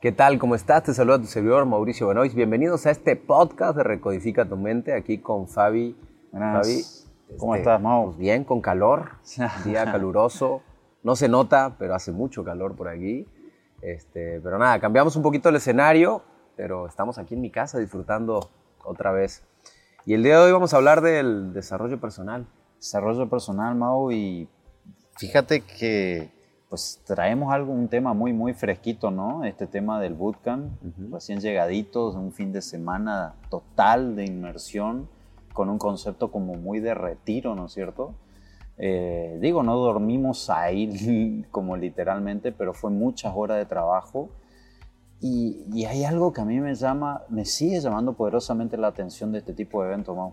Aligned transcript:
¿Qué 0.00 0.12
tal? 0.12 0.38
¿Cómo 0.38 0.54
estás? 0.54 0.84
Te 0.84 0.94
saluda 0.94 1.18
tu 1.18 1.26
servidor 1.26 1.66
Mauricio 1.66 2.06
Benoist. 2.06 2.36
Bienvenidos 2.36 2.86
a 2.86 2.92
este 2.92 3.16
podcast 3.16 3.76
de 3.76 3.82
Recodifica 3.82 4.48
tu 4.48 4.56
Mente, 4.56 4.94
aquí 4.94 5.18
con 5.18 5.48
Fabi. 5.48 5.96
Buenas. 6.30 6.64
Fabi, 6.64 7.36
¿Cómo 7.36 7.56
este, 7.56 7.62
estás, 7.62 7.82
Mau? 7.82 8.04
pues 8.04 8.18
bien, 8.18 8.44
con 8.44 8.60
calor, 8.60 9.14
día 9.64 9.86
caluroso. 9.86 10.62
No 11.02 11.16
se 11.16 11.28
nota, 11.28 11.74
pero 11.80 11.96
hace 11.96 12.12
mucho 12.12 12.44
calor 12.44 12.76
por 12.76 12.86
aquí. 12.86 13.26
Este, 13.82 14.40
pero 14.40 14.56
nada, 14.56 14.78
cambiamos 14.78 15.16
un 15.16 15.24
poquito 15.24 15.48
el 15.48 15.56
escenario, 15.56 16.22
pero 16.56 16.86
estamos 16.86 17.18
aquí 17.18 17.34
en 17.34 17.40
mi 17.40 17.50
casa 17.50 17.80
disfrutando 17.80 18.50
otra 18.84 19.10
vez. 19.10 19.42
Y 20.06 20.14
el 20.14 20.22
día 20.22 20.38
de 20.38 20.44
hoy 20.44 20.52
vamos 20.52 20.74
a 20.74 20.76
hablar 20.76 21.00
del 21.00 21.52
desarrollo 21.52 22.00
personal. 22.00 22.46
Desarrollo 22.76 23.28
personal, 23.28 23.74
Mau, 23.74 24.12
y 24.12 24.48
fíjate 25.16 25.62
que 25.62 26.37
pues 26.68 27.00
traemos 27.04 27.52
algo, 27.52 27.72
un 27.72 27.88
tema 27.88 28.12
muy, 28.12 28.32
muy 28.32 28.52
fresquito, 28.52 29.10
¿no? 29.10 29.44
Este 29.44 29.66
tema 29.66 30.00
del 30.00 30.14
bootcamp, 30.14 30.72
recién 31.10 31.40
llegaditos, 31.40 32.14
un 32.14 32.32
fin 32.32 32.52
de 32.52 32.60
semana 32.60 33.34
total 33.48 34.16
de 34.16 34.26
inmersión, 34.26 35.08
con 35.54 35.70
un 35.70 35.78
concepto 35.78 36.30
como 36.30 36.54
muy 36.54 36.80
de 36.80 36.94
retiro, 36.94 37.54
¿no 37.54 37.66
es 37.66 37.72
cierto? 37.72 38.14
Eh, 38.76 39.38
digo, 39.40 39.62
no 39.62 39.76
dormimos 39.76 40.50
ahí 40.50 41.44
como 41.50 41.76
literalmente, 41.76 42.52
pero 42.52 42.74
fue 42.74 42.90
muchas 42.90 43.32
horas 43.34 43.56
de 43.56 43.64
trabajo. 43.64 44.28
Y, 45.20 45.64
y, 45.72 45.86
hay 45.86 46.04
algo 46.04 46.32
que 46.32 46.42
a 46.42 46.44
mí 46.44 46.60
me 46.60 46.76
llama, 46.76 47.22
me 47.28 47.44
sigue 47.44 47.80
llamando 47.80 48.12
poderosamente 48.12 48.76
la 48.76 48.86
atención 48.86 49.32
de 49.32 49.38
este 49.38 49.52
tipo 49.52 49.82
de 49.82 49.88
eventos, 49.88 50.14
Mau. 50.16 50.32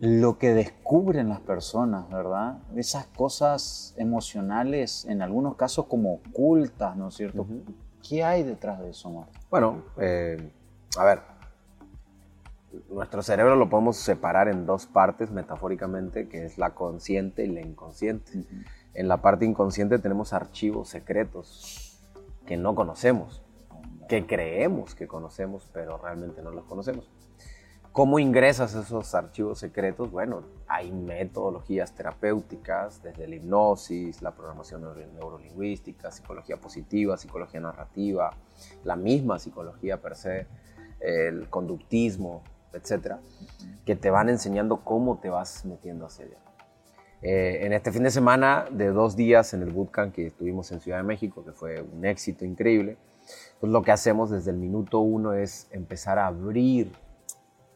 Lo 0.00 0.38
que 0.38 0.54
descubren 0.54 1.28
las 1.28 1.40
personas, 1.40 2.08
¿verdad? 2.08 2.58
Esas 2.74 3.06
cosas 3.06 3.94
emocionales, 3.98 5.04
en 5.04 5.20
algunos 5.20 5.56
casos 5.56 5.86
como 5.86 6.14
ocultas, 6.14 6.96
¿no 6.96 7.08
es 7.08 7.14
cierto? 7.14 7.42
Uh 7.42 7.46
-huh. 7.46 7.74
¿Qué 8.08 8.24
hay 8.24 8.42
detrás 8.42 8.80
de 8.80 8.90
eso, 8.90 9.10
Mau? 9.10 9.26
Bueno, 9.50 9.84
eh, 9.98 10.52
a 10.96 11.04
ver, 11.04 11.20
nuestro 12.88 13.22
cerebro 13.22 13.56
lo 13.56 13.68
podemos 13.68 13.98
separar 13.98 14.48
en 14.48 14.64
dos 14.64 14.86
partes 14.86 15.30
metafóricamente, 15.30 16.30
que 16.30 16.46
es 16.46 16.56
la 16.56 16.70
consciente 16.70 17.44
y 17.44 17.48
la 17.48 17.60
inconsciente. 17.60 18.38
Uh 18.38 18.40
-huh. 18.40 18.64
En 18.94 19.06
la 19.06 19.18
parte 19.20 19.44
inconsciente 19.44 19.98
tenemos 19.98 20.32
archivos 20.32 20.88
secretos 20.88 22.00
que 22.46 22.56
no 22.56 22.74
conocemos, 22.74 23.42
que 24.08 24.26
creemos 24.26 24.94
que 24.94 25.06
conocemos, 25.06 25.68
pero 25.74 25.98
realmente 25.98 26.40
no 26.42 26.52
los 26.52 26.64
conocemos. 26.64 27.10
¿Cómo 27.92 28.20
ingresas 28.20 28.72
esos 28.76 29.16
archivos 29.16 29.58
secretos? 29.58 30.12
Bueno, 30.12 30.44
hay 30.68 30.92
metodologías 30.92 31.92
terapéuticas, 31.92 33.02
desde 33.02 33.26
la 33.26 33.34
hipnosis, 33.34 34.22
la 34.22 34.30
programación 34.30 34.82
neurolingüística, 35.14 36.12
psicología 36.12 36.56
positiva, 36.56 37.16
psicología 37.16 37.58
narrativa, 37.58 38.30
la 38.84 38.94
misma 38.94 39.40
psicología 39.40 40.00
per 40.00 40.14
se, 40.14 40.46
el 41.00 41.50
conductismo, 41.50 42.44
etcétera, 42.72 43.18
que 43.84 43.96
te 43.96 44.08
van 44.08 44.28
enseñando 44.28 44.84
cómo 44.84 45.18
te 45.18 45.28
vas 45.28 45.64
metiendo 45.64 46.06
hacia 46.06 46.26
allá. 46.26 46.38
Eh, 47.22 47.66
en 47.66 47.72
este 47.72 47.90
fin 47.90 48.04
de 48.04 48.12
semana 48.12 48.66
de 48.70 48.90
dos 48.90 49.16
días 49.16 49.52
en 49.52 49.62
el 49.62 49.70
bootcamp 49.70 50.14
que 50.14 50.28
estuvimos 50.28 50.70
en 50.70 50.80
Ciudad 50.80 50.98
de 50.98 51.04
México, 51.04 51.44
que 51.44 51.50
fue 51.50 51.82
un 51.82 52.04
éxito 52.04 52.44
increíble, 52.44 52.98
pues 53.58 53.72
lo 53.72 53.82
que 53.82 53.90
hacemos 53.90 54.30
desde 54.30 54.52
el 54.52 54.58
minuto 54.58 55.00
uno 55.00 55.32
es 55.32 55.66
empezar 55.72 56.20
a 56.20 56.28
abrir 56.28 56.92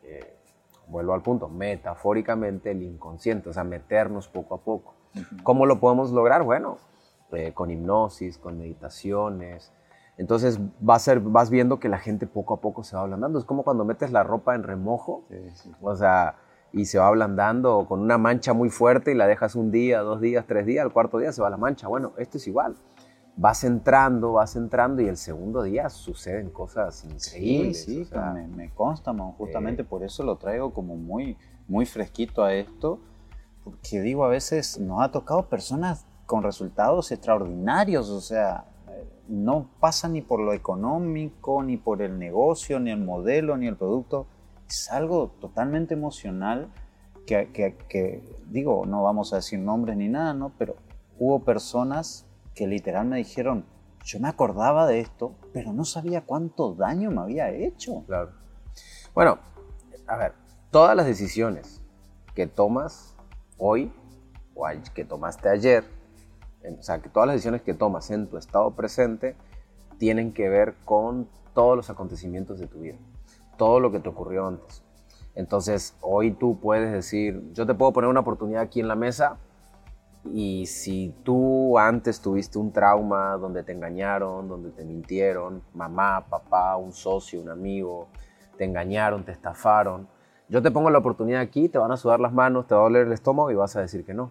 eh, 0.04 0.36
vuelvo 0.88 1.14
al 1.14 1.22
punto, 1.22 1.48
metafóricamente 1.48 2.70
el 2.70 2.82
inconsciente, 2.82 3.48
o 3.48 3.52
sea, 3.52 3.64
meternos 3.64 4.28
poco 4.28 4.54
a 4.54 4.58
poco. 4.58 4.94
Uh 5.14 5.18
-huh. 5.18 5.42
¿Cómo 5.42 5.66
lo 5.66 5.80
podemos 5.80 6.10
lograr? 6.10 6.42
Bueno, 6.42 6.78
eh, 7.32 7.52
con 7.52 7.70
hipnosis, 7.70 8.38
con 8.38 8.58
meditaciones. 8.58 9.72
Entonces 10.16 10.60
vas, 10.80 11.08
a, 11.08 11.14
vas 11.18 11.50
viendo 11.50 11.80
que 11.80 11.88
la 11.88 11.98
gente 11.98 12.26
poco 12.26 12.54
a 12.54 12.60
poco 12.60 12.84
se 12.84 12.94
va 12.96 13.02
ablandando. 13.02 13.38
Es 13.38 13.44
como 13.44 13.64
cuando 13.64 13.84
metes 13.84 14.12
la 14.12 14.22
ropa 14.22 14.54
en 14.54 14.62
remojo, 14.62 15.24
sí, 15.28 15.50
sí. 15.54 15.72
o 15.82 15.96
sea, 15.96 16.36
y 16.72 16.84
se 16.84 16.98
va 16.98 17.08
ablandando 17.08 17.86
con 17.88 18.00
una 18.00 18.18
mancha 18.18 18.52
muy 18.52 18.68
fuerte 18.68 19.10
y 19.10 19.14
la 19.14 19.26
dejas 19.26 19.54
un 19.56 19.70
día, 19.70 20.00
dos 20.00 20.20
días, 20.20 20.44
tres 20.46 20.66
días, 20.66 20.84
al 20.84 20.92
cuarto 20.92 21.18
día 21.18 21.32
se 21.32 21.42
va 21.42 21.50
la 21.50 21.56
mancha. 21.56 21.88
Bueno, 21.88 22.12
esto 22.18 22.38
es 22.38 22.46
igual 22.46 22.76
vas 23.36 23.64
entrando, 23.64 24.32
vas 24.32 24.56
entrando 24.56 25.02
y 25.02 25.08
el 25.08 25.16
segundo 25.16 25.62
día 25.62 25.88
suceden 25.88 26.50
cosas 26.50 27.04
increíbles. 27.04 27.84
Sí, 27.84 27.94
sí, 27.94 28.02
o 28.02 28.04
sea, 28.06 28.32
me, 28.32 28.46
me, 28.46 28.70
consta, 28.70 29.12
man, 29.12 29.32
justamente 29.32 29.82
eh, 29.82 29.84
por 29.84 30.04
eso 30.04 30.22
lo 30.22 30.36
traigo 30.36 30.72
como 30.72 30.96
muy, 30.96 31.36
muy 31.66 31.86
fresquito 31.86 32.44
a 32.44 32.54
esto, 32.54 33.00
porque 33.64 34.00
digo, 34.00 34.24
a 34.24 34.28
veces 34.28 34.78
nos 34.78 35.02
ha 35.02 35.10
tocado 35.10 35.48
personas 35.48 36.06
con 36.26 36.42
resultados 36.42 37.10
extraordinarios, 37.12 38.08
o 38.08 38.20
sea, 38.20 38.64
no 39.28 39.68
pasa 39.80 40.08
ni 40.08 40.22
por 40.22 40.40
lo 40.40 40.52
económico, 40.52 41.62
ni 41.62 41.76
por 41.76 42.02
el 42.02 42.18
negocio, 42.18 42.78
ni 42.78 42.90
el 42.90 43.00
modelo, 43.00 43.56
ni 43.56 43.66
el 43.66 43.76
producto, 43.76 44.26
es 44.68 44.90
algo 44.90 45.28
totalmente 45.40 45.94
emocional 45.94 46.68
que, 47.26 47.50
que, 47.52 47.76
que 47.88 48.22
digo, 48.50 48.84
no 48.86 49.02
vamos 49.02 49.32
a 49.32 49.36
decir 49.36 49.58
nombres 49.58 49.96
ni 49.96 50.08
nada, 50.08 50.34
¿no? 50.34 50.52
Pero 50.58 50.76
hubo 51.18 51.40
personas 51.40 52.26
que 52.54 52.66
literal 52.66 53.06
me 53.06 53.18
dijeron, 53.18 53.66
yo 54.04 54.20
me 54.20 54.28
acordaba 54.28 54.86
de 54.86 55.00
esto, 55.00 55.34
pero 55.52 55.72
no 55.72 55.84
sabía 55.84 56.22
cuánto 56.22 56.74
daño 56.74 57.10
me 57.10 57.22
había 57.22 57.50
hecho. 57.50 58.04
Claro. 58.06 58.32
Bueno, 59.14 59.38
a 60.06 60.16
ver, 60.16 60.32
todas 60.70 60.96
las 60.96 61.06
decisiones 61.06 61.80
que 62.34 62.46
tomas 62.46 63.16
hoy 63.56 63.92
o 64.54 64.66
que 64.94 65.04
tomaste 65.04 65.48
ayer, 65.48 65.84
o 66.78 66.82
sea, 66.82 67.00
que 67.00 67.08
todas 67.08 67.26
las 67.26 67.34
decisiones 67.34 67.62
que 67.62 67.74
tomas 67.74 68.10
en 68.10 68.28
tu 68.28 68.36
estado 68.36 68.70
presente 68.72 69.36
tienen 69.98 70.32
que 70.32 70.48
ver 70.48 70.74
con 70.84 71.28
todos 71.54 71.76
los 71.76 71.90
acontecimientos 71.90 72.58
de 72.58 72.66
tu 72.66 72.80
vida, 72.80 72.96
todo 73.56 73.80
lo 73.80 73.90
que 73.90 74.00
te 74.00 74.08
ocurrió 74.08 74.46
antes. 74.46 74.82
Entonces, 75.34 75.96
hoy 76.00 76.32
tú 76.32 76.60
puedes 76.60 76.92
decir, 76.92 77.42
yo 77.52 77.66
te 77.66 77.74
puedo 77.74 77.92
poner 77.92 78.10
una 78.10 78.20
oportunidad 78.20 78.62
aquí 78.62 78.80
en 78.80 78.88
la 78.88 78.94
mesa, 78.94 79.38
y 80.32 80.66
si 80.66 81.14
tú 81.22 81.78
antes 81.78 82.20
tuviste 82.20 82.58
un 82.58 82.72
trauma 82.72 83.36
donde 83.36 83.62
te 83.62 83.72
engañaron, 83.72 84.48
donde 84.48 84.70
te 84.70 84.84
mintieron, 84.84 85.62
mamá, 85.74 86.26
papá, 86.28 86.76
un 86.76 86.92
socio, 86.92 87.40
un 87.40 87.50
amigo, 87.50 88.08
te 88.56 88.64
engañaron, 88.64 89.24
te 89.24 89.32
estafaron, 89.32 90.08
yo 90.48 90.62
te 90.62 90.70
pongo 90.70 90.90
la 90.90 90.98
oportunidad 90.98 91.40
aquí, 91.40 91.68
te 91.68 91.78
van 91.78 91.92
a 91.92 91.96
sudar 91.96 92.20
las 92.20 92.32
manos, 92.32 92.66
te 92.66 92.74
va 92.74 92.80
a 92.80 92.84
doler 92.84 93.06
el 93.06 93.12
estómago 93.12 93.50
y 93.50 93.54
vas 93.54 93.76
a 93.76 93.80
decir 93.80 94.04
que 94.04 94.14
no. 94.14 94.30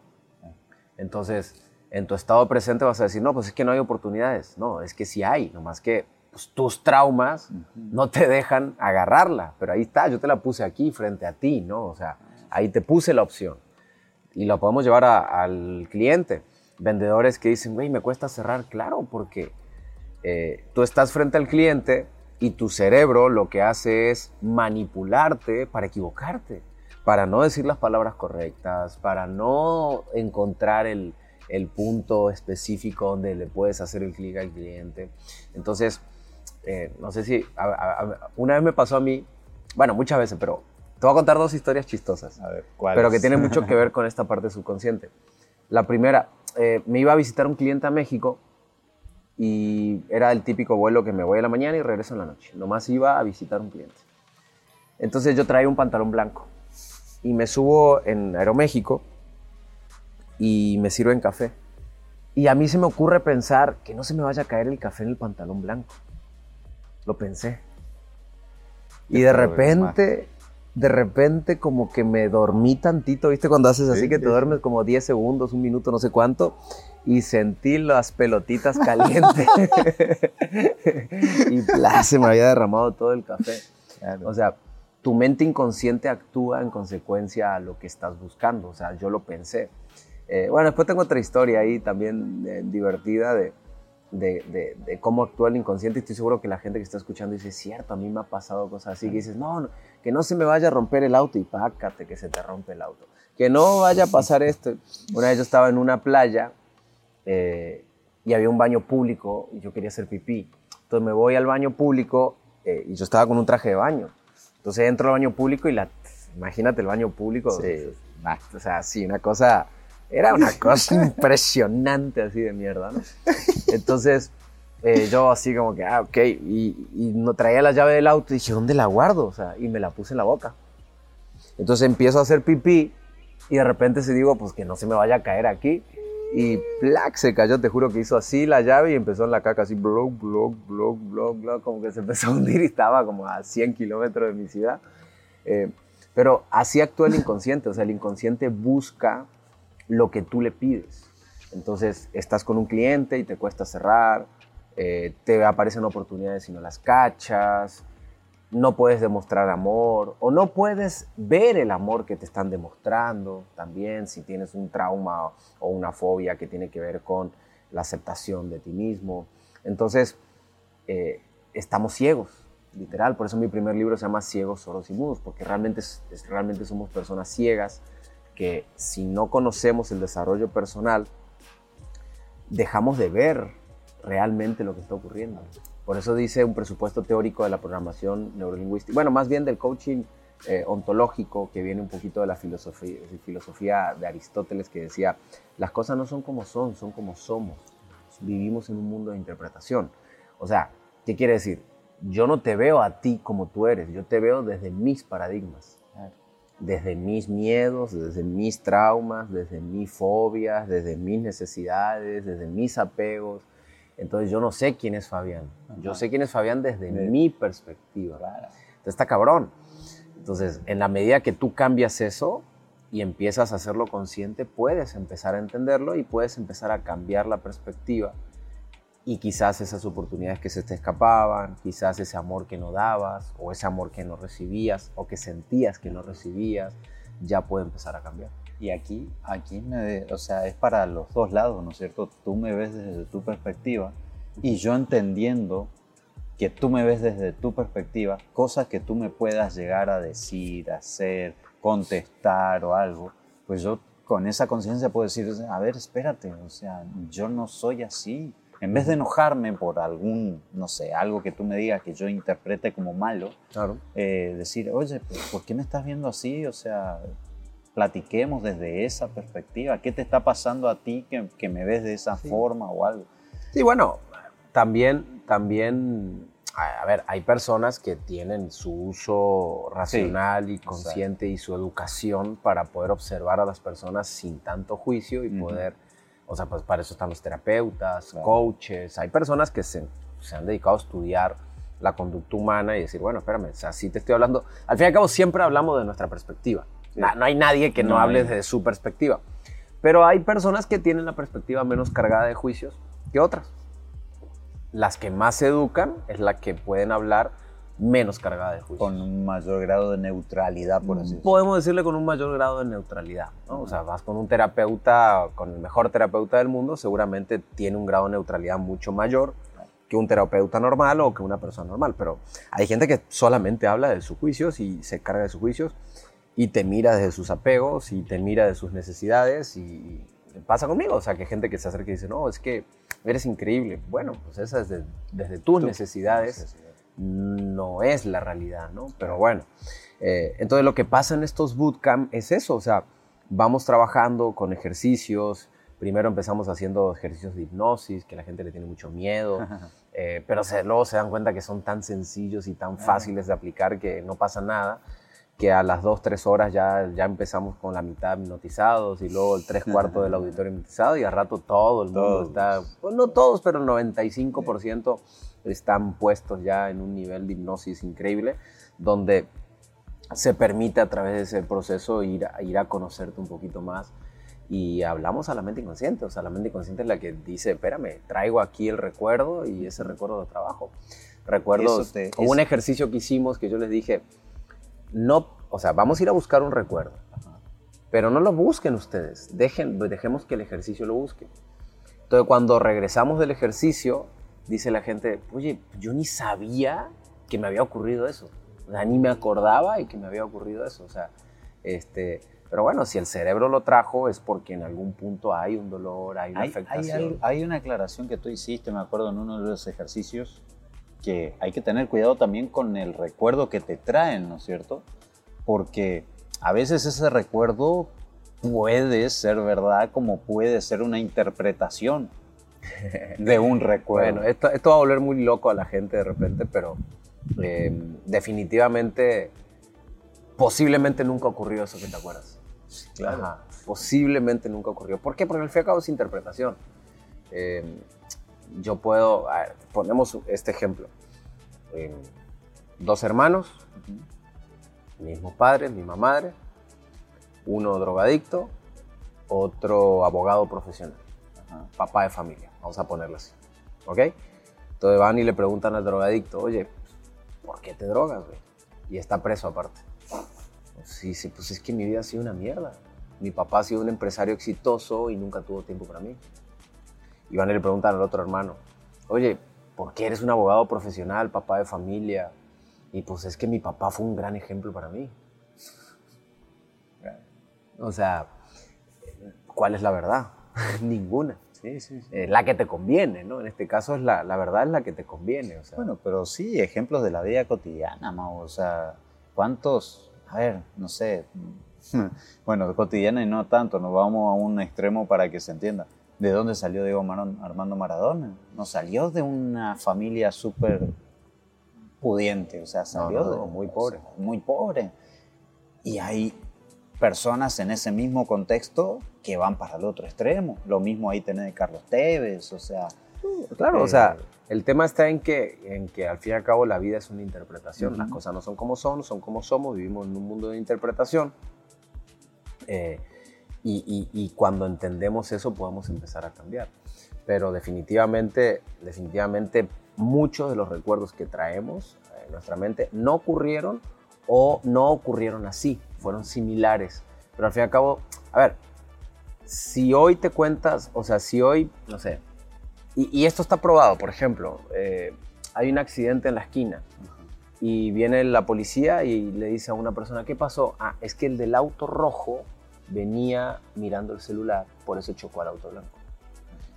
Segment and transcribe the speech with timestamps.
[0.98, 4.58] Entonces, en tu estado presente vas a decir, no, pues es que no hay oportunidades.
[4.58, 7.66] No, es que sí hay, nomás que pues, tus traumas uh -huh.
[7.76, 11.62] no te dejan agarrarla, pero ahí está, yo te la puse aquí frente a ti,
[11.62, 11.86] ¿no?
[11.86, 12.18] O sea,
[12.50, 13.58] ahí te puse la opción
[14.36, 16.42] y lo podemos llevar al cliente.
[16.80, 19.52] Vendedores que dicen, güey, me cuesta cerrar, claro, porque
[20.24, 22.08] eh, tú estás frente al cliente
[22.40, 26.62] y tu cerebro lo que hace es manipularte para equivocarte,
[27.04, 31.14] para no decir las palabras correctas, para no encontrar el,
[31.50, 35.10] el punto específico donde le puedes hacer el clic al cliente.
[35.54, 36.02] Entonces,
[36.64, 37.46] eh, no sé si,
[38.36, 39.26] una vez me pasó a mí,
[39.76, 40.64] bueno, muchas veces, pero
[41.04, 42.64] te voy a contar dos historias chistosas, a ver,
[42.96, 45.10] pero que tienen mucho que ver con esta parte subconsciente.
[45.68, 48.38] La primera, eh, me iba a visitar un cliente a México
[49.38, 52.26] y era el típico vuelo que me voy a la mañana y regreso en la
[52.26, 52.52] noche.
[52.56, 53.96] Nomás iba a visitar un cliente.
[54.98, 56.48] Entonces yo traía un pantalón blanco
[57.22, 59.02] y me subo en Aeroméxico
[60.40, 61.52] y me sirven café.
[62.34, 64.80] Y a mí se me ocurre pensar que no se me vaya a caer el
[64.80, 65.94] café en el pantalón blanco.
[67.06, 67.60] Lo pensé.
[69.10, 70.30] Y de repente
[70.76, 73.48] de repente como que me dormí tantito, ¿viste?
[73.48, 76.10] Cuando haces así sí, que te sí, duermes como 10 segundos, un minuto, no sé
[76.10, 76.58] cuánto,
[77.06, 79.48] y sentí las pelotitas calientes.
[81.52, 83.54] y bla, se me había derramado todo el café.
[84.00, 84.28] Claro.
[84.28, 84.56] O sea,
[85.04, 88.70] tu mente inconsciente actúa en consecuencia a lo que estás buscando.
[88.70, 89.70] O sea, yo lo pensé.
[90.28, 93.54] Eh, bueno, después tengo otra historia ahí también eh, divertida de,
[94.14, 97.34] de, de, cómo actúa el inconsciente y estoy seguro que la gente que está escuchando
[97.34, 99.68] dice, cierto, a mí me ha pasado cosas así, que dices, no,
[100.04, 102.74] que no se me vaya a romper el auto y pácate que se te rompe
[102.74, 104.76] el auto, que no vaya a pasar esto.
[105.14, 106.52] Una vez yo estaba en una playa
[107.26, 107.84] eh,
[108.24, 110.50] y había un baño público y yo quería hacer pipí.
[110.84, 114.10] Entonces me voy al baño público eh, y yo estaba con un traje de baño.
[114.58, 115.90] Entonces entro al baño público y la,
[116.36, 119.68] imagínate el baño público, o sea, sí, una cosa
[120.14, 123.02] era una cosa impresionante así de mierda, ¿no?
[123.68, 124.32] Entonces,
[124.84, 126.76] eh, yo así como que, ah, ok, y,
[127.16, 129.26] no traía la llave del auto y dije, ¿dónde la guardo?
[129.26, 130.54] O sea, y me la puse en la boca.
[131.58, 132.94] Entonces empiezo a hacer pipí
[133.50, 135.84] y de repente se digo, pues que no se me vaya a caer aquí.
[136.36, 139.42] Y plac, se cayó, te juro que hizo así la llave y empezó en la
[139.42, 143.06] caca así, blog, blog, blog, blog, blog, como que se empezó a hundir y estaba
[143.06, 144.80] como a 100 kilómetros de mi ciudad.
[145.46, 145.70] Eh,
[146.14, 149.26] pero así actúa el inconsciente, o sea, el inconsciente busca
[149.88, 151.06] lo que tú le pides.
[151.52, 154.26] Entonces, estás con un cliente y te cuesta cerrar,
[154.76, 157.84] eh, te aparecen oportunidades y no las cachas,
[158.54, 164.08] no puedes demostrar amor o no puedes ver el amor que te están demostrando también
[164.08, 167.32] si tienes un trauma o una fobia que tiene que ver con
[167.72, 169.28] la aceptación de ti mismo.
[169.64, 170.16] Entonces,
[170.88, 171.22] eh,
[171.54, 172.46] estamos ciegos,
[172.76, 173.16] literal.
[173.16, 175.82] Por eso mi primer libro se llama Ciegos, Soros y Mudos, porque realmente,
[176.30, 177.82] realmente somos personas ciegas
[178.36, 181.08] que si no conocemos el desarrollo personal,
[182.50, 183.52] dejamos de ver
[184.04, 185.42] realmente lo que está ocurriendo.
[185.86, 190.04] Por eso dice un presupuesto teórico de la programación neurolingüística, bueno, más bien del coaching
[190.48, 195.18] eh, ontológico, que viene un poquito de la filosofía, filosofía de Aristóteles, que decía,
[195.58, 197.58] las cosas no son como son, son como somos.
[198.22, 199.90] Vivimos en un mundo de interpretación.
[200.40, 200.72] O sea,
[201.06, 201.62] ¿qué quiere decir?
[202.02, 205.83] Yo no te veo a ti como tú eres, yo te veo desde mis paradigmas
[206.66, 213.44] desde mis miedos, desde mis traumas, desde mis fobias, desde mis necesidades, desde mis apegos.
[213.98, 215.50] Entonces yo no sé quién es Fabián.
[215.82, 218.18] Yo sé quién es Fabián desde mi perspectiva.
[218.18, 219.52] Entonces está cabrón.
[220.18, 222.44] Entonces, en la medida que tú cambias eso
[222.92, 227.38] y empiezas a hacerlo consciente, puedes empezar a entenderlo y puedes empezar a cambiar la
[227.38, 228.14] perspectiva
[229.06, 233.52] y quizás esas oportunidades que se te escapaban, quizás ese amor que no dabas o
[233.52, 236.74] ese amor que no recibías o que sentías que no recibías,
[237.22, 238.30] ya puede empezar a cambiar.
[238.60, 242.10] Y aquí, aquí me, o sea, es para los dos lados, ¿no es cierto?
[242.24, 243.92] Tú me ves desde tu perspectiva
[244.42, 245.68] y yo entendiendo
[246.38, 250.72] que tú me ves desde tu perspectiva, cosas que tú me puedas llegar a decir,
[250.72, 253.12] hacer, contestar o algo,
[253.48, 257.84] pues yo con esa conciencia puedo decir, a ver, espérate, o sea, yo no soy
[257.84, 261.94] así, en vez de enojarme por algún, no sé, algo que tú me digas que
[261.94, 263.76] yo interprete como malo, claro.
[263.94, 265.02] Eh, decir, oye,
[265.34, 266.46] ¿por qué me estás viendo así?
[266.46, 267.02] O sea,
[267.74, 269.82] platiquemos desde esa perspectiva.
[269.82, 273.04] ¿Qué te está pasando a ti que, que me ves de esa forma o algo?
[273.52, 274.00] Sí, bueno,
[274.54, 281.54] también, también, a ver, hay personas que tienen su uso racional y consciente y su
[281.54, 285.76] educación para poder observar a las personas sin tanto juicio y poder
[286.28, 288.98] o sea, pues para eso están los terapeutas, coaches.
[288.98, 289.86] Hay personas que se,
[290.20, 291.36] se, han dedicado a estudiar
[291.80, 294.46] la conducta humana y decir, bueno, espérame, o sea, sí te estoy hablando.
[294.68, 296.66] Al fin y al cabo, siempre hablamos de nuestra perspectiva.
[296.96, 299.20] No, hay nadie que no, hable de su perspectiva.
[299.82, 302.80] Pero hay personas que tienen la perspectiva menos cargada de juicios
[303.12, 303.52] que otras.
[304.72, 307.32] Las que más se educan es la que pueden hablar
[307.78, 308.78] menos cargada de juicio.
[308.78, 311.24] Con un mayor grado de neutralidad, por así decirlo.
[311.24, 313.30] Podemos decirle con un mayor grado de neutralidad.
[313.48, 313.62] ¿no?
[313.62, 317.86] O sea, vas con un terapeuta, con el mejor terapeuta del mundo, seguramente tiene un
[317.86, 319.34] grado de neutralidad mucho mayor
[319.90, 321.96] que un terapeuta normal o que una persona normal.
[321.98, 322.20] Pero
[322.52, 325.74] hay gente que solamente habla de sus juicios y se carga de sus juicios
[326.36, 330.04] y te mira desde sus apegos y te mira de sus necesidades y
[330.48, 330.96] pasa conmigo.
[330.96, 332.66] O sea, que hay gente que se acerca y dice, no, es que
[333.04, 333.80] eres increíble.
[333.90, 334.74] Bueno, pues esa es
[335.12, 336.56] desde tus necesidades
[336.98, 338.88] no es la realidad, ¿no?
[338.98, 339.46] Pero bueno,
[340.00, 342.86] eh, entonces lo que pasa en estos bootcamp es eso, o sea,
[343.30, 348.68] vamos trabajando con ejercicios, primero empezamos haciendo ejercicios de hipnosis, que la gente le tiene
[348.68, 349.48] mucho miedo,
[349.94, 353.80] eh, pero luego se dan cuenta que son tan sencillos y tan fáciles de aplicar
[353.80, 354.82] que no pasa nada,
[355.38, 359.36] que a las dos, tres horas ya, ya empezamos con la mitad hipnotizados y luego
[359.36, 363.08] el tres cuartos del auditorio hipnotizado y al rato todo el mundo está, pues no
[363.10, 365.00] todos, pero el 95%
[365.46, 368.38] están puestos ya en un nivel de hipnosis increíble,
[368.78, 369.28] donde
[370.14, 373.92] se permite a través de ese proceso ir a, ir a conocerte un poquito más.
[374.50, 377.52] Y hablamos a la mente inconsciente, o sea, la mente inconsciente es la que dice,
[377.52, 380.70] espérame, traigo aquí el recuerdo y ese recuerdo de trabajo.
[381.26, 381.82] Recuerdo
[382.18, 384.02] un ejercicio que hicimos que yo les dije,
[384.94, 386.94] no, o sea, vamos a ir a buscar un recuerdo,
[387.92, 391.28] pero no lo busquen ustedes, Dejen, dejemos que el ejercicio lo busque.
[392.04, 394.06] Entonces, cuando regresamos del ejercicio,
[394.48, 396.90] dice la gente, oye, yo ni sabía
[397.28, 398.30] que me había ocurrido eso.
[398.68, 400.84] O sea, ni me acordaba y que me había ocurrido eso.
[400.84, 401.10] O sea,
[401.64, 405.70] este, pero bueno, si el cerebro lo trajo es porque en algún punto hay un
[405.70, 407.18] dolor, hay una hay, afectación.
[407.22, 410.44] Hay, hay, una aclaración que tú hiciste, me acuerdo, en uno de los ejercicios,
[411.04, 414.82] que hay que tener cuidado también con el recuerdo que te traen, ¿no es cierto?
[415.46, 416.06] Porque
[416.40, 417.90] a veces ese recuerdo
[418.42, 422.10] puede ser verdad como puede ser una interpretación
[423.18, 424.14] de un recuerdo.
[424.14, 426.78] Bueno, esto, esto va a volver muy loco a la gente de repente, pero
[427.42, 427.72] eh,
[428.06, 429.30] definitivamente,
[430.38, 432.40] posiblemente nunca ocurrió eso que te acuerdas.
[432.96, 433.38] Claro.
[433.66, 434.98] Posiblemente nunca ocurrió.
[434.98, 435.26] ¿Por qué?
[435.26, 436.56] Porque al fin y al cabo es interpretación.
[437.32, 437.64] Eh,
[438.62, 440.88] yo puedo, ver, ponemos este ejemplo.
[441.74, 441.96] Eh,
[442.80, 443.52] dos hermanos,
[445.00, 446.34] mismo padre, misma madre,
[447.46, 448.50] uno drogadicto,
[449.28, 450.98] otro abogado profesional,
[451.76, 453.32] papá de familia, vamos a ponerlo así.
[453.86, 454.00] ¿Ok?
[454.74, 456.68] Entonces van y le preguntan al drogadicto, oye,
[457.46, 458.38] ¿por qué te drogas, güey?
[458.90, 459.82] Y está preso aparte.
[460.84, 462.74] Sí, sí, pues es que mi vida ha sido una mierda.
[463.20, 466.16] Mi papá ha sido un empresario exitoso y nunca tuvo tiempo para mí.
[467.34, 468.54] Y van y le preguntan al otro hermano,
[469.08, 469.40] oye,
[469.76, 472.30] ¿por qué eres un abogado profesional, papá de familia?
[472.92, 475.10] Y pues es que mi papá fue un gran ejemplo para mí.
[477.80, 478.28] O sea,
[479.48, 480.28] ¿cuál es la verdad?
[480.84, 481.36] Ninguna.
[481.54, 482.08] Sí, sí, sí.
[482.12, 483.42] Eh, la que te conviene, ¿no?
[483.42, 485.58] En este caso es la, la verdad es la que te conviene.
[485.58, 488.42] O sea, Bueno, pero sí, ejemplos de la vida cotidiana, Mau.
[488.42, 488.94] O sea,
[489.34, 490.12] ¿cuántos?
[490.28, 491.26] A ver, no sé.
[492.46, 495.88] Bueno, cotidiana y no tanto, nos vamos a un extremo para que se entienda.
[496.24, 498.34] ¿De dónde salió Diego Mar- Armando Maradona?
[498.56, 500.88] No salió de una familia súper
[502.00, 504.00] pudiente, o sea, salió no, de no, muy pobre.
[504.18, 504.92] muy pobre.
[505.84, 506.34] Y hay
[506.98, 510.58] personas en ese mismo contexto que van para el otro extremo.
[510.66, 512.88] Lo mismo ahí tenés de Carlos Tevez, o sea,
[513.58, 514.16] Claro, o Eh, sea,
[514.48, 517.10] el tema está en que, en que al fin y al cabo la vida es
[517.10, 517.98] una interpretación.
[517.98, 521.34] Las cosas no son como son, son como somos, vivimos en un mundo de interpretación.
[522.68, 522.98] Eh,
[523.64, 526.68] y, y- y cuando entendemos eso podemos empezar a cambiar.
[527.26, 533.80] Pero definitivamente, definitivamente muchos de los recuerdos que traemos en nuestra mente no ocurrieron
[534.28, 537.04] o no ocurrieron así, fueron similares.
[537.36, 538.00] Pero al fin y al cabo,
[538.32, 538.56] a ver,
[539.46, 542.20] si hoy te cuentas, o sea, si hoy, no sé,
[542.96, 545.14] y, y esto está probado, por ejemplo, eh,
[545.54, 546.82] hay un accidente en la esquina
[547.60, 550.76] y viene la policía y le dice a una persona, ¿qué pasó?
[550.80, 552.44] Ah, es que el del auto rojo
[552.88, 555.98] venía mirando el celular, por eso chocó al auto blanco.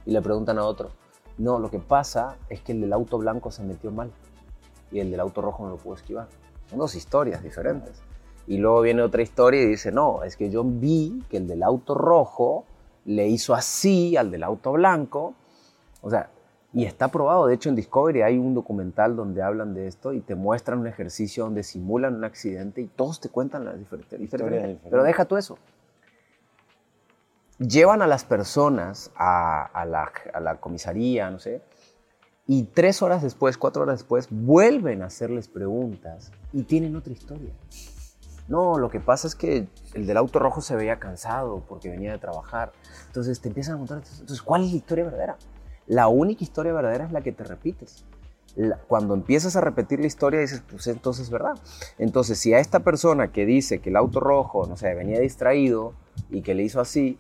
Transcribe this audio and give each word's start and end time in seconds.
Y 0.04 0.12
le 0.12 0.22
preguntan 0.22 0.58
a 0.58 0.64
otro, 0.64 0.90
no, 1.38 1.58
lo 1.58 1.70
que 1.70 1.78
pasa 1.78 2.36
es 2.48 2.60
que 2.60 2.72
el 2.72 2.80
del 2.80 2.92
auto 2.92 3.18
blanco 3.18 3.50
se 3.50 3.62
metió 3.62 3.90
mal 3.90 4.10
y 4.90 5.00
el 5.00 5.10
del 5.10 5.20
auto 5.20 5.42
rojo 5.42 5.64
no 5.64 5.70
lo 5.70 5.76
pudo 5.76 5.94
esquivar. 5.94 6.28
Son 6.70 6.78
dos 6.78 6.94
historias 6.94 7.42
diferentes. 7.42 8.00
Y 8.46 8.58
luego 8.58 8.80
viene 8.80 9.02
otra 9.02 9.22
historia 9.22 9.62
y 9.62 9.66
dice, 9.66 9.90
no, 9.90 10.22
es 10.22 10.36
que 10.36 10.50
yo 10.50 10.62
vi 10.64 11.22
que 11.28 11.38
el 11.38 11.48
del 11.48 11.62
auto 11.62 11.94
rojo 11.94 12.64
le 13.04 13.26
hizo 13.28 13.54
así 13.54 14.16
al 14.16 14.30
del 14.30 14.44
auto 14.44 14.72
blanco. 14.72 15.34
O 16.00 16.10
sea, 16.10 16.30
y 16.72 16.84
está 16.84 17.08
probado. 17.08 17.46
De 17.46 17.54
hecho, 17.54 17.68
en 17.68 17.76
Discovery 17.76 18.22
hay 18.22 18.38
un 18.38 18.54
documental 18.54 19.16
donde 19.16 19.42
hablan 19.42 19.74
de 19.74 19.86
esto 19.86 20.12
y 20.12 20.20
te 20.20 20.34
muestran 20.34 20.78
un 20.78 20.86
ejercicio 20.86 21.44
donde 21.44 21.62
simulan 21.62 22.14
un 22.14 22.24
accidente 22.24 22.80
y 22.80 22.86
todos 22.86 23.20
te 23.20 23.28
cuentan 23.28 23.64
las 23.64 23.78
diferentes 23.78 24.20
Historias. 24.20 24.78
Pero 24.88 25.02
deja 25.02 25.24
tú 25.24 25.36
eso. 25.36 25.58
Llevan 27.58 28.02
a 28.02 28.06
las 28.06 28.24
personas 28.24 29.10
a, 29.16 29.64
a 29.64 29.84
la, 29.86 30.12
a 30.34 30.40
la 30.40 30.56
comisaría, 30.60 31.30
no 31.30 31.38
sé, 31.38 31.62
y 32.46 32.64
tres 32.64 33.02
horas 33.02 33.22
después, 33.22 33.56
cuatro 33.56 33.82
horas 33.82 33.98
después, 34.00 34.28
vuelven 34.30 35.02
a 35.02 35.06
hacerles 35.06 35.48
preguntas 35.48 36.30
y 36.52 36.62
tienen 36.64 36.94
otra 36.96 37.12
historia. 37.12 37.52
No, 38.48 38.78
lo 38.78 38.90
que 38.90 39.00
pasa 39.00 39.26
es 39.26 39.34
que 39.34 39.66
el 39.94 40.06
del 40.06 40.16
auto 40.18 40.38
rojo 40.38 40.60
se 40.60 40.76
veía 40.76 41.00
cansado 41.00 41.64
porque 41.68 41.88
venía 41.88 42.12
de 42.12 42.18
trabajar. 42.18 42.72
Entonces 43.06 43.40
te 43.40 43.48
empiezan 43.48 43.74
a 43.74 43.78
contar, 43.78 43.98
entonces, 43.98 44.42
¿cuál 44.42 44.64
es 44.64 44.70
la 44.70 44.76
historia 44.76 45.04
verdadera? 45.04 45.36
La 45.88 46.08
única 46.08 46.44
historia 46.44 46.72
verdadera 46.72 47.06
es 47.06 47.12
la 47.12 47.22
que 47.22 47.32
te 47.32 47.42
repites. 47.42 48.04
La- 48.54 48.76
cuando 48.76 49.14
empiezas 49.14 49.56
a 49.56 49.60
repetir 49.60 49.98
la 49.98 50.06
historia 50.06 50.38
dices, 50.40 50.62
pues 50.70 50.86
entonces 50.86 51.24
es 51.24 51.30
verdad. 51.30 51.54
Entonces, 51.98 52.38
si 52.38 52.54
a 52.54 52.60
esta 52.60 52.80
persona 52.80 53.32
que 53.32 53.46
dice 53.46 53.80
que 53.80 53.90
el 53.90 53.96
auto 53.96 54.20
rojo, 54.20 54.66
no 54.66 54.76
sé, 54.76 54.94
venía 54.94 55.18
distraído 55.18 55.94
y 56.30 56.42
que 56.42 56.54
le 56.54 56.62
hizo 56.62 56.80
así, 56.80 57.18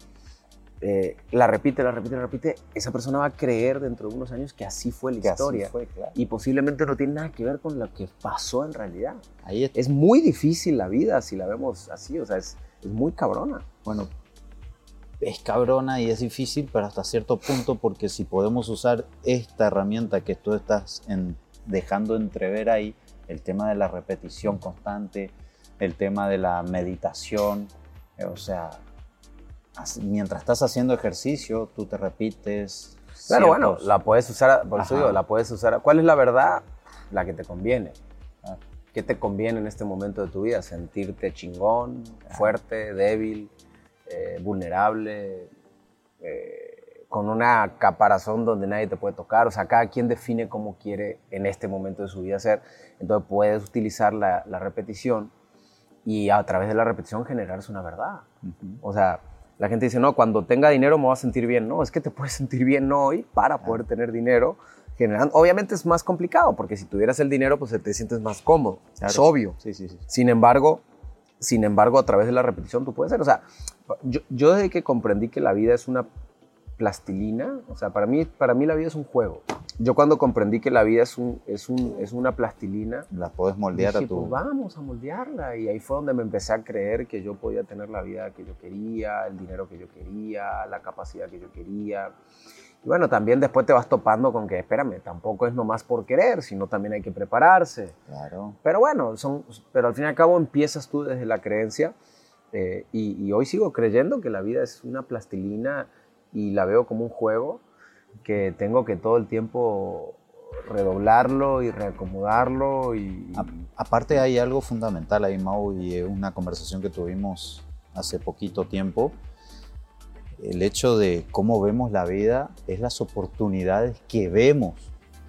eh, 0.88 1.16
la 1.32 1.48
repite, 1.48 1.82
la 1.82 1.90
repite, 1.90 2.14
la 2.14 2.22
repite, 2.22 2.54
esa 2.72 2.92
persona 2.92 3.18
va 3.18 3.24
a 3.24 3.30
creer 3.30 3.80
dentro 3.80 4.08
de 4.08 4.14
unos 4.14 4.30
años 4.30 4.52
que 4.52 4.64
así 4.64 4.92
fue 4.92 5.12
la 5.14 5.20
que 5.20 5.28
historia. 5.28 5.68
fue, 5.68 5.86
claro. 5.86 6.12
Y 6.14 6.26
posiblemente 6.26 6.86
no 6.86 6.96
tiene 6.96 7.14
nada 7.14 7.32
que 7.32 7.44
ver 7.44 7.58
con 7.58 7.76
lo 7.78 7.92
que 7.92 8.08
pasó 8.22 8.64
en 8.64 8.72
realidad. 8.72 9.14
Ahí. 9.42 9.68
Es 9.74 9.88
muy 9.88 10.20
difícil 10.20 10.78
la 10.78 10.86
vida 10.86 11.20
si 11.22 11.34
la 11.34 11.46
vemos 11.46 11.88
así, 11.90 12.20
o 12.20 12.24
sea, 12.24 12.36
es, 12.36 12.56
es 12.80 12.86
muy 12.86 13.10
cabrona. 13.10 13.62
Bueno, 13.84 14.08
es 15.20 15.40
cabrona 15.40 16.00
y 16.00 16.08
es 16.10 16.20
difícil, 16.20 16.68
pero 16.72 16.86
hasta 16.86 17.02
cierto 17.02 17.38
punto, 17.38 17.74
porque 17.74 18.08
si 18.08 18.22
podemos 18.24 18.68
usar 18.68 19.06
esta 19.24 19.66
herramienta 19.66 20.20
que 20.20 20.36
tú 20.36 20.54
estás 20.54 21.02
en- 21.08 21.36
dejando 21.66 22.14
entrever 22.14 22.70
ahí, 22.70 22.94
el 23.26 23.42
tema 23.42 23.68
de 23.68 23.74
la 23.74 23.88
repetición 23.88 24.58
constante, 24.58 25.30
el 25.80 25.94
tema 25.96 26.28
de 26.28 26.38
la 26.38 26.62
meditación, 26.62 27.66
eh, 28.18 28.24
o 28.26 28.36
sea, 28.36 28.70
mientras 30.02 30.42
estás 30.42 30.62
haciendo 30.62 30.94
ejercicio, 30.94 31.70
tú 31.74 31.86
te 31.86 31.96
repites. 31.96 32.96
Claro, 33.28 33.48
bueno, 33.48 33.76
la 33.82 33.98
puedes 33.98 34.28
usar, 34.30 34.68
por 34.68 34.80
eso 34.80 35.12
la 35.12 35.24
puedes 35.24 35.50
usar. 35.50 35.80
¿Cuál 35.82 35.98
es 35.98 36.04
la 36.04 36.14
verdad? 36.14 36.62
La 37.10 37.24
que 37.24 37.32
te 37.32 37.44
conviene. 37.44 37.92
Ah. 38.44 38.56
¿Qué 38.92 39.02
te 39.02 39.18
conviene 39.18 39.58
en 39.58 39.66
este 39.66 39.84
momento 39.84 40.24
de 40.24 40.30
tu 40.30 40.42
vida? 40.42 40.62
Sentirte 40.62 41.32
chingón, 41.32 42.04
fuerte, 42.30 42.94
débil, 42.94 43.50
eh, 44.08 44.38
vulnerable, 44.42 45.48
eh, 46.20 47.04
con 47.08 47.28
una 47.28 47.74
caparazón 47.78 48.44
donde 48.44 48.66
nadie 48.66 48.86
te 48.86 48.96
puede 48.96 49.14
tocar. 49.14 49.46
O 49.46 49.50
sea, 49.50 49.66
cada 49.66 49.88
quien 49.88 50.08
define 50.08 50.48
cómo 50.48 50.76
quiere 50.76 51.18
en 51.30 51.46
este 51.46 51.68
momento 51.68 52.02
de 52.02 52.08
su 52.08 52.22
vida 52.22 52.38
ser. 52.38 52.62
Entonces 53.00 53.26
puedes 53.28 53.64
utilizar 53.64 54.14
la, 54.14 54.44
la 54.46 54.58
repetición 54.58 55.30
y 56.04 56.30
a 56.30 56.42
través 56.44 56.68
de 56.68 56.74
la 56.74 56.84
repetición 56.84 57.24
generarse 57.24 57.70
una 57.70 57.82
verdad. 57.82 58.20
Ujú. 58.42 58.78
O 58.80 58.92
sea, 58.92 59.20
la 59.58 59.68
gente 59.68 59.86
dice, 59.86 59.98
no, 59.98 60.14
cuando 60.14 60.44
tenga 60.44 60.68
dinero 60.70 60.98
me 60.98 61.04
voy 61.04 61.12
a 61.12 61.16
sentir 61.16 61.46
bien. 61.46 61.66
No, 61.68 61.82
es 61.82 61.90
que 61.90 62.00
te 62.00 62.10
puedes 62.10 62.32
sentir 62.32 62.64
bien 62.64 62.90
hoy 62.92 63.24
para 63.34 63.62
poder 63.62 63.84
tener 63.84 64.12
dinero. 64.12 64.56
Generando, 64.96 65.34
obviamente 65.34 65.74
es 65.74 65.84
más 65.84 66.02
complicado, 66.02 66.56
porque 66.56 66.76
si 66.76 66.86
tuvieras 66.86 67.20
el 67.20 67.28
dinero, 67.28 67.58
pues 67.58 67.70
te 67.82 67.94
sientes 67.94 68.20
más 68.20 68.40
cómodo. 68.42 68.78
Es 68.94 69.00
Claro. 69.00 69.24
obvio. 69.24 69.54
Sí, 69.58 69.74
sí, 69.74 69.88
sí. 69.88 69.98
Sin 70.06 70.28
embargo, 70.30 70.80
sin 71.38 71.64
embargo, 71.64 71.98
a 71.98 72.06
través 72.06 72.26
de 72.26 72.32
la 72.32 72.42
repetición 72.42 72.84
tú 72.84 72.94
puedes 72.94 73.10
ser. 73.10 73.20
O 73.20 73.24
sea, 73.24 73.42
yo, 74.02 74.20
yo 74.30 74.54
desde 74.54 74.70
que 74.70 74.82
comprendí 74.82 75.28
que 75.28 75.40
la 75.40 75.52
vida 75.52 75.74
es 75.74 75.86
una 75.86 76.06
plastilina. 76.76 77.60
O 77.68 77.76
sea, 77.76 77.90
para 77.90 78.06
mí, 78.06 78.24
para 78.24 78.54
mí 78.54 78.66
la 78.66 78.74
vida 78.74 78.88
es 78.88 78.94
un 78.94 79.04
juego. 79.04 79.42
Yo 79.78 79.94
cuando 79.94 80.18
comprendí 80.18 80.60
que 80.60 80.70
la 80.70 80.82
vida 80.84 81.02
es, 81.02 81.18
un, 81.18 81.40
es, 81.46 81.68
un, 81.68 81.96
es 82.00 82.12
una 82.12 82.32
plastilina... 82.32 83.04
La 83.10 83.28
puedes 83.28 83.58
moldear 83.58 83.92
dije, 83.92 84.04
a 84.04 84.08
tu... 84.08 84.20
pues 84.20 84.30
vamos 84.30 84.76
a 84.76 84.80
moldearla. 84.80 85.56
Y 85.56 85.68
ahí 85.68 85.80
fue 85.80 85.96
donde 85.96 86.14
me 86.14 86.22
empecé 86.22 86.52
a 86.52 86.62
creer 86.62 87.06
que 87.06 87.22
yo 87.22 87.34
podía 87.34 87.64
tener 87.64 87.90
la 87.90 88.02
vida 88.02 88.30
que 88.30 88.44
yo 88.44 88.56
quería, 88.58 89.26
el 89.26 89.38
dinero 89.38 89.68
que 89.68 89.78
yo 89.78 89.88
quería, 89.88 90.66
la 90.66 90.80
capacidad 90.80 91.28
que 91.28 91.38
yo 91.38 91.52
quería. 91.52 92.10
Y 92.84 92.88
bueno, 92.88 93.08
también 93.08 93.40
después 93.40 93.66
te 93.66 93.72
vas 93.72 93.88
topando 93.88 94.32
con 94.32 94.46
que, 94.46 94.58
espérame, 94.58 95.00
tampoco 95.02 95.46
es 95.46 95.52
nomás 95.52 95.82
por 95.82 96.06
querer, 96.06 96.42
sino 96.42 96.66
también 96.66 96.94
hay 96.94 97.02
que 97.02 97.10
prepararse. 97.10 97.92
Claro. 98.06 98.54
Pero 98.62 98.78
bueno, 98.78 99.16
son, 99.16 99.44
pero 99.72 99.88
al 99.88 99.94
fin 99.94 100.04
y 100.04 100.06
al 100.08 100.14
cabo 100.14 100.36
empiezas 100.36 100.88
tú 100.88 101.02
desde 101.02 101.26
la 101.26 101.38
creencia 101.38 101.94
eh, 102.52 102.86
y, 102.92 103.26
y 103.26 103.32
hoy 103.32 103.44
sigo 103.44 103.72
creyendo 103.72 104.20
que 104.20 104.30
la 104.30 104.40
vida 104.40 104.62
es 104.62 104.84
una 104.84 105.02
plastilina 105.02 105.88
y 106.36 106.50
la 106.50 106.66
veo 106.66 106.86
como 106.86 107.04
un 107.04 107.10
juego 107.10 107.60
que 108.22 108.54
tengo 108.56 108.84
que 108.84 108.96
todo 108.96 109.16
el 109.16 109.26
tiempo 109.26 110.14
redoblarlo 110.68 111.62
y 111.62 111.70
reacomodarlo 111.70 112.94
y... 112.94 113.32
A- 113.36 113.44
aparte 113.76 114.18
hay 114.18 114.38
algo 114.38 114.60
fundamental 114.60 115.24
ahí, 115.24 115.38
Mau, 115.38 115.72
y 115.72 116.02
una 116.02 116.32
conversación 116.34 116.82
que 116.82 116.90
tuvimos 116.90 117.62
hace 117.94 118.18
poquito 118.18 118.64
tiempo. 118.64 119.12
El 120.42 120.60
hecho 120.60 120.98
de 120.98 121.24
cómo 121.30 121.58
vemos 121.62 121.90
la 121.90 122.04
vida 122.04 122.50
es 122.66 122.80
las 122.80 123.00
oportunidades 123.00 123.98
que 124.06 124.28
vemos, 124.28 124.74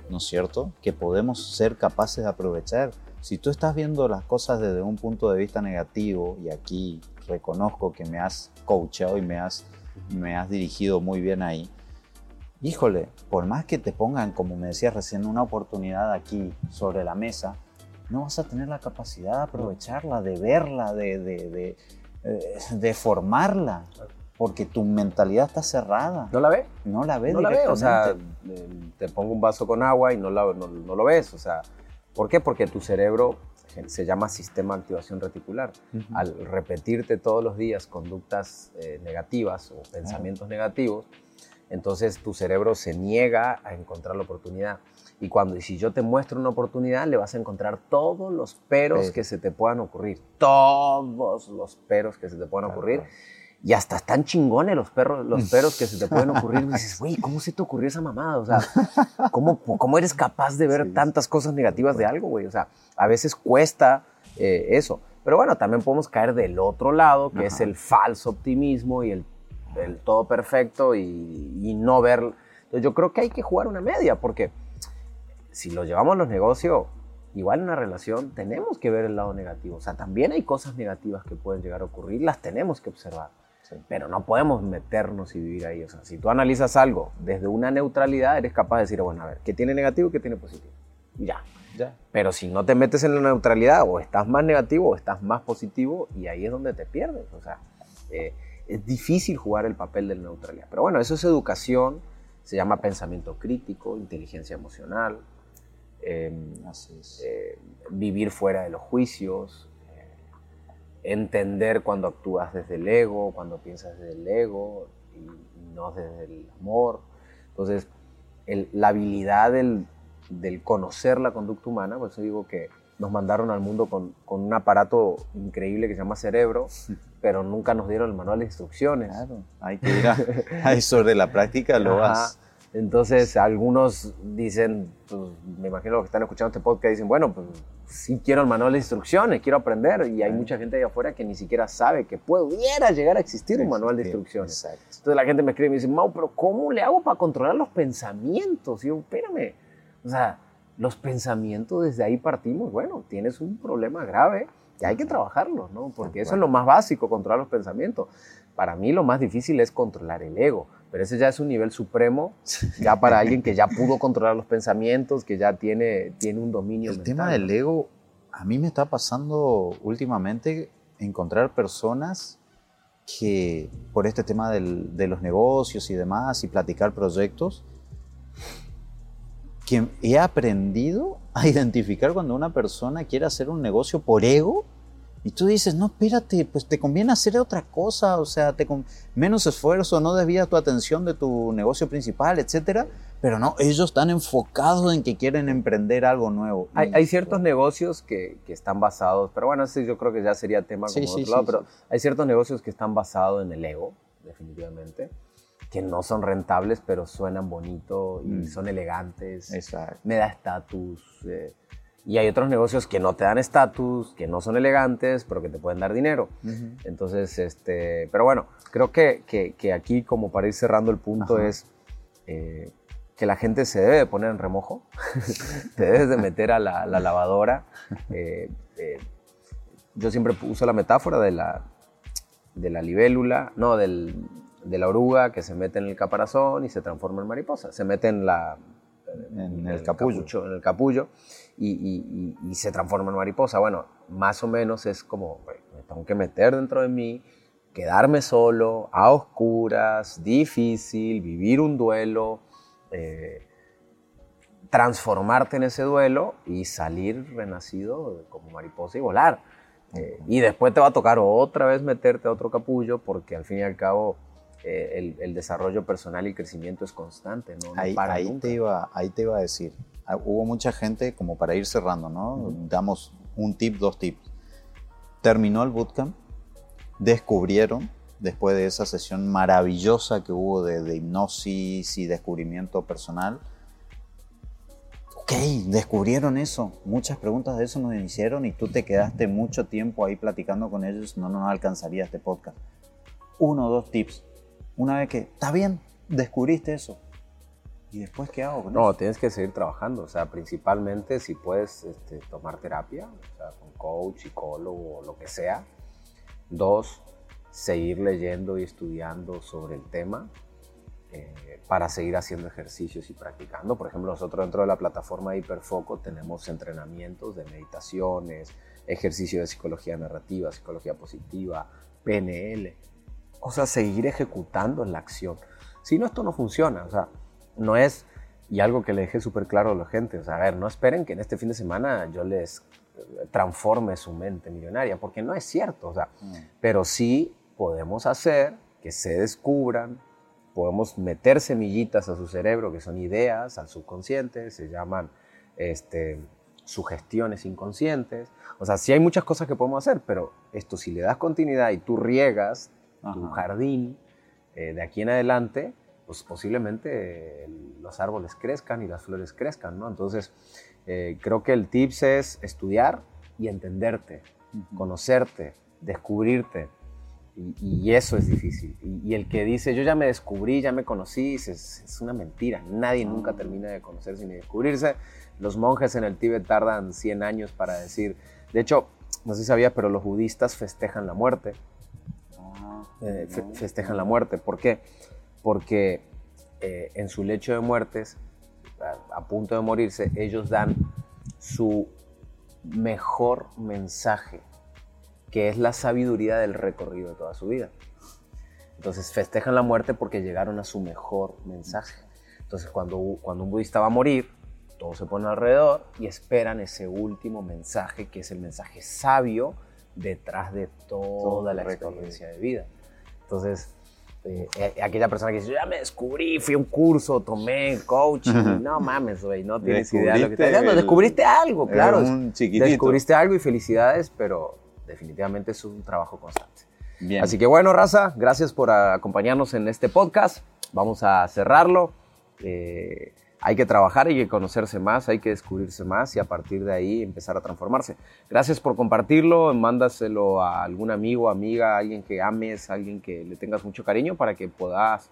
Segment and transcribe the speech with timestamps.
[0.09, 0.73] ¿no es cierto?
[0.81, 2.91] Que podemos ser capaces de aprovechar.
[3.21, 7.93] Si tú estás viendo las cosas desde un punto de vista negativo, y aquí reconozco
[7.93, 9.65] que me has coachado y me has,
[10.09, 11.69] me has dirigido muy bien ahí,
[12.61, 17.15] híjole, por más que te pongan, como me decías recién, una oportunidad aquí sobre la
[17.15, 17.55] mesa,
[18.09, 21.77] no vas a tener la capacidad de aprovecharla, de verla, de, de, de,
[22.23, 23.83] eh, de formarla,
[24.37, 26.65] porque tu mentalidad está cerrada, ¿No la ve?
[26.85, 28.15] no la ves no la ve, o sea,
[28.49, 31.37] eh, te pongo un vaso con agua y no, la- no, no lo ves, o
[31.37, 31.61] sea,
[32.15, 32.39] ¿por qué?
[32.39, 33.35] Porque tu cerebro
[33.87, 35.71] se llama sistema de activación reticular.
[36.13, 41.05] Al repetirte todos los días conductas eh, negativas o pensamientos negativos,
[41.69, 44.79] entonces tu cerebro se niega a encontrar la oportunidad.
[45.19, 48.55] Y cuando y si yo te muestro una oportunidad, le vas a encontrar todos los
[48.55, 49.13] peros Pero.
[49.13, 50.21] que se te puedan ocurrir.
[50.37, 52.99] Todos los peros que se te puedan Claro, ocurrir.
[52.99, 53.13] claro.
[53.63, 56.61] Y hasta están chingones los, perros, los peros que se te pueden ocurrir.
[56.69, 58.37] Y dices, güey, ¿cómo se te ocurrió esa mamada?
[58.37, 58.59] O sea,
[59.31, 62.45] ¿cómo, cómo eres capaz de ver Sí, tantas cosas negativas de algo, güey?
[62.45, 64.03] O sea, a veces cuesta
[64.37, 65.01] eh, eso.
[65.23, 67.63] Pero bueno, también podemos caer del otro lado, que es Ajá.
[67.65, 69.25] el falso optimismo y el,
[69.75, 72.19] el todo perfecto y, y no ver.
[72.19, 74.51] Entonces, yo creo que hay que jugar una media, porque
[75.51, 76.85] si lo llevamos a los negocios,
[77.33, 79.77] igual en una relación tenemos que ver el lado negativo.
[79.77, 83.29] O sea, también hay cosas negativas que pueden llegar a ocurrir, las tenemos que observar.
[83.67, 83.75] Sí.
[83.87, 85.83] Pero no podemos meternos y vivir ahí.
[85.83, 89.27] O sea, si tú analizas algo desde una neutralidad, eres capaz de decir, bueno, a
[89.27, 90.71] ver, ¿qué tiene negativo y qué tiene positivo?
[91.17, 91.43] Ya.
[91.75, 91.95] Ya.
[92.11, 95.41] Pero si no te metes en la neutralidad, o estás más negativo o estás más
[95.41, 97.25] positivo, y ahí es donde te pierdes.
[97.33, 97.59] O sea,
[98.09, 98.33] eh,
[98.67, 100.67] es difícil jugar el papel de la neutralidad.
[100.69, 101.99] Pero bueno, eso es educación,
[102.43, 105.19] se llama pensamiento crítico, inteligencia emocional,
[106.01, 106.31] eh,
[106.67, 107.21] Así es.
[107.25, 109.69] eh, vivir fuera de los juicios,
[111.03, 115.27] entender cuando actúas desde el ego, cuando piensas desde el ego y
[115.73, 116.99] no desde el amor.
[117.49, 117.87] Entonces,
[118.45, 119.85] el- la habilidad del,
[120.29, 124.41] del conocer la conducta humana, por eso digo que nos mandaron al mundo con, con
[124.41, 126.67] un aparato increíble que se llama cerebro,
[127.21, 129.09] pero nunca nos dieron el manual de instrucciones.
[129.09, 130.07] Claro, hay que ir
[130.63, 132.39] a, sobre la práctica, lo vas.
[132.73, 137.47] Entonces, algunos dicen, pues, me imagino que están escuchando este podcast, dicen, bueno, pues
[137.85, 140.07] sí quiero el manual de instrucciones, quiero aprender.
[140.07, 143.59] Y hay mucha gente ahí afuera que ni siquiera sabe que pudiera llegar a existir
[143.61, 144.63] un manual de instrucciones.
[144.63, 144.85] Exacto.
[144.89, 147.55] Entonces la gente me escribe y me dice, Mau, pero ¿cómo le hago para controlar
[147.55, 148.83] los pensamientos?
[148.83, 149.53] Y yo, espérame,
[150.03, 150.39] o sea,
[150.77, 152.71] los pensamientos desde ahí partimos.
[152.71, 154.47] Bueno, tienes un problema grave
[154.79, 155.91] y hay que trabajarlo, ¿no?
[155.95, 158.07] Porque eso es lo más básico, controlar los pensamientos.
[158.55, 161.71] Para mí lo más difícil es controlar el ego, pero ese ya es un nivel
[161.71, 162.33] supremo,
[162.79, 166.91] ya para alguien que ya pudo controlar los pensamientos, que ya tiene, tiene un dominio
[166.91, 167.89] El mental, tema del ego,
[168.31, 170.69] a mí me está pasando últimamente
[170.99, 172.39] encontrar personas
[173.19, 177.63] que por este tema del- de los negocios y demás y platicar proyectos,
[179.65, 184.65] que he aprendido a identificar cuando una persona quiere hacer un negocio por ego
[185.27, 188.85] y tú dices, no, espérate, pues te conviene hacer otra cosa, o sea, te con-
[189.13, 192.87] menos esfuerzo, no desvías tu atención de tu negocio principal, etcétera,
[193.19, 196.69] pero no, ellos están enfocados en que quieren emprender algo nuevo.
[196.73, 200.33] Hay, hay ciertos negocios que, que están basados, pero bueno, ese yo creo que ya
[200.33, 203.43] sería tema Sí, como sí, otro lado, sí, pero hay ciertos negocios que están basados
[203.43, 203.91] en el ego,
[204.23, 205.09] definitivamente,
[205.69, 208.47] que no son rentables, pero suenan bonito y Mm.
[208.47, 209.99] son elegantes, Exacto.
[210.05, 211.01] me da estatus.
[211.25, 211.51] eh,
[212.07, 215.49] y hay otros negocios que no te dan estatus, que no son elegantes, pero que
[215.49, 216.29] te pueden dar dinero.
[216.85, 221.35] Entonces, este, pero bueno, creo que, que- que aquí como para ir cerrando el punto
[221.35, 221.47] Ajá.
[221.49, 221.65] es
[222.27, 222.71] eh,
[223.17, 224.83] que la gente se debe de poner en remojo,
[225.75, 227.65] te debes de meter a la, la lavadora.
[228.09, 228.97] Eh, eh,
[229.95, 231.63] yo siempre uso la metáfora de la,
[232.55, 234.15] de la libélula, no, del,
[234.63, 237.83] de la oruga que se mete en el caparazón y se transforma en mariposa, se
[237.83, 238.57] mete en la...
[239.35, 240.19] En el capullo.
[240.21, 241.07] capucho- en el capullo
[241.57, 243.59] y, se transforma en mariposa.
[243.59, 245.41] Bueno, más o menos es como,
[245.75, 247.23] me tengo que meter dentro de mí,
[247.73, 252.39] quedarme solo, a oscuras, difícil, vivir un duelo,
[252.91, 253.47] eh,
[254.69, 259.43] transformarte en ese duelo y salir renacido como mariposa y volar.
[259.93, 263.45] Eh, y después te va a tocar otra vez meterte a otro capullo porque al
[263.45, 264.17] fin y al cabo
[264.63, 267.73] eh, el, desarrollo personal y crecimiento es constante, ¿no?
[267.75, 267.95] ahí,
[268.39, 269.73] te iba, ahí te iba a decir,
[270.05, 272.53] ah, hubo mucha gente, como para ir cerrando, ¿no?
[272.67, 274.31] Damos un tip, dos tips.
[275.21, 276.15] Terminó el bootcamp,
[276.99, 277.89] descubrieron,
[278.19, 283.39] después de esa sesión maravillosa que hubo de, de hipnosis y descubrimiento personal,
[285.27, 285.33] ok,
[285.65, 286.71] descubrieron eso.
[286.85, 290.85] Muchas preguntas de eso nos hicieron y tú te quedaste mucho tiempo ahí platicando con
[290.85, 291.17] ellos.
[291.17, 292.57] No nos alcanzaría este podcast.
[293.37, 294.23] Uno o dos tips.
[294.77, 296.99] Una vez que, está bien, descubriste eso.
[297.91, 300.03] ¿Y después qué hago con no, tienes que seguir trabajando.
[300.03, 305.17] O sea, principalmente si puedes este, tomar terapia, o sea, con coach, psicólogo o lo
[305.17, 305.65] que sea.
[306.49, 307.01] Dos,
[307.49, 310.29] seguir leyendo y estudiando sobre el tema.
[311.11, 313.77] Eh, para seguir haciendo ejercicios y practicando.
[313.77, 318.51] Por ejemplo, nosotros dentro de la plataforma de Hiperfoco tenemos entrenamientos de meditaciones,
[318.87, 321.69] ejercicio de psicología narrativa, psicología positiva,
[322.03, 322.75] PNL.
[323.47, 325.37] O sea, seguir ejecutando la acción.
[325.81, 326.83] Si no, esto no funciona.
[326.83, 327.07] O sea,
[327.55, 328.05] no es,
[328.49, 330.67] y algo que le dejé súper claro a la gente, o sea, a ver, no
[330.67, 332.61] esperen que en este fin de semana yo les
[333.31, 335.87] transforme su mente millonaria, porque no es cierto.
[335.87, 336.35] O sea, mm.
[336.59, 339.97] pero sí podemos hacer que se descubran,
[340.53, 345.09] podemos meter semillitas a su cerebro, que son ideas, al subconsciente, se llaman
[345.55, 346.19] este,
[346.65, 348.29] sugestiones inconscientes.
[348.59, 351.69] O sea, sí hay muchas cosas que podemos hacer, pero esto si le das continuidad
[351.71, 353.97] y tú riegas tu jardín
[354.55, 355.73] eh, de aquí en adelante,
[356.05, 357.47] pues posiblemente
[357.81, 359.87] los árboles crezcan y las flores crezcan, ¿no?
[359.87, 360.33] Entonces,
[360.85, 363.01] eh, creo que el tips es estudiar
[363.37, 364.23] y entenderte,
[364.75, 366.69] conocerte, descubrirte,
[367.61, 368.75] y, eso es difícil.
[368.81, 372.63] Y, el que dice, yo ya me descubrí, ya me conocí, es, es una mentira.
[372.67, 374.95] Nadie nunca termina de conocerse ni descubrirse.
[375.39, 378.15] Los monjes en el Tíbet tardan 100 años para decir.
[378.53, 378.87] De hecho,
[379.23, 381.53] no sé si sabías, pero los budistas festejan la muerte.
[383.01, 384.37] Eh, festejan la muerte.
[384.37, 384.81] ¿Por qué?
[385.43, 386.01] Porque
[386.61, 388.17] eh, en su lecho de muertes,
[388.79, 390.75] a, a punto de morirse, ellos dan
[391.39, 391.87] su
[392.63, 394.41] mejor mensaje
[395.31, 397.69] que es la sabiduría del recorrido de toda su vida.
[398.77, 402.01] Entonces festejan la muerte porque llegaron a su mejor mensaje.
[402.39, 404.29] Entonces cuando, cuando un budista va a morir,
[404.77, 409.55] todos se ponen alrededor y esperan ese último mensaje, que es el mensaje sabio
[409.95, 412.67] detrás de toda la experiencia de vida.
[413.27, 413.69] Entonces,
[414.23, 418.61] eh, eh, aquella persona que dice, ya me descubrí, fui a un curso, tomé coaching,
[418.61, 420.75] no mames, güey, no tienes idea de lo que estás haciendo.
[420.75, 422.01] Descubriste algo, claro.
[422.01, 426.63] Descubriste algo y felicidades, pero definitivamente es un trabajo constante.
[427.21, 430.43] Así que bueno, Raza, gracias por acompañarnos en este podcast.
[430.73, 431.91] Vamos a cerrarlo.
[432.39, 436.63] Eh, hay que trabajar, hay que conocerse más, hay que descubrirse más y a partir
[436.63, 437.95] de ahí empezar a transformarse.
[438.29, 443.63] Gracias por compartirlo, mándaselo a algún amigo, amiga, alguien que ames, alguien que le tengas
[443.63, 445.09] mucho cariño para que puedas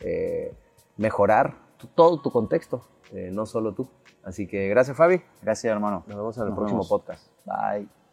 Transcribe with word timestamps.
eh, 0.00 0.54
mejorar 0.96 1.54
todo 1.94 2.20
tu 2.20 2.30
contexto, 2.30 2.86
eh, 3.12 3.30
no 3.32 3.44
solo 3.46 3.72
tú. 3.72 3.88
Así 4.24 4.46
que 4.46 4.68
gracias 4.68 4.96
Fabi. 4.96 5.22
Gracias 5.42 5.70
hermano. 5.70 6.02
Nos 6.06 6.16
vemos 6.16 6.38
en 6.38 6.46
el 6.48 6.54
próximo 6.54 6.86
podcast. 6.88 7.28
Bye. 7.44 8.05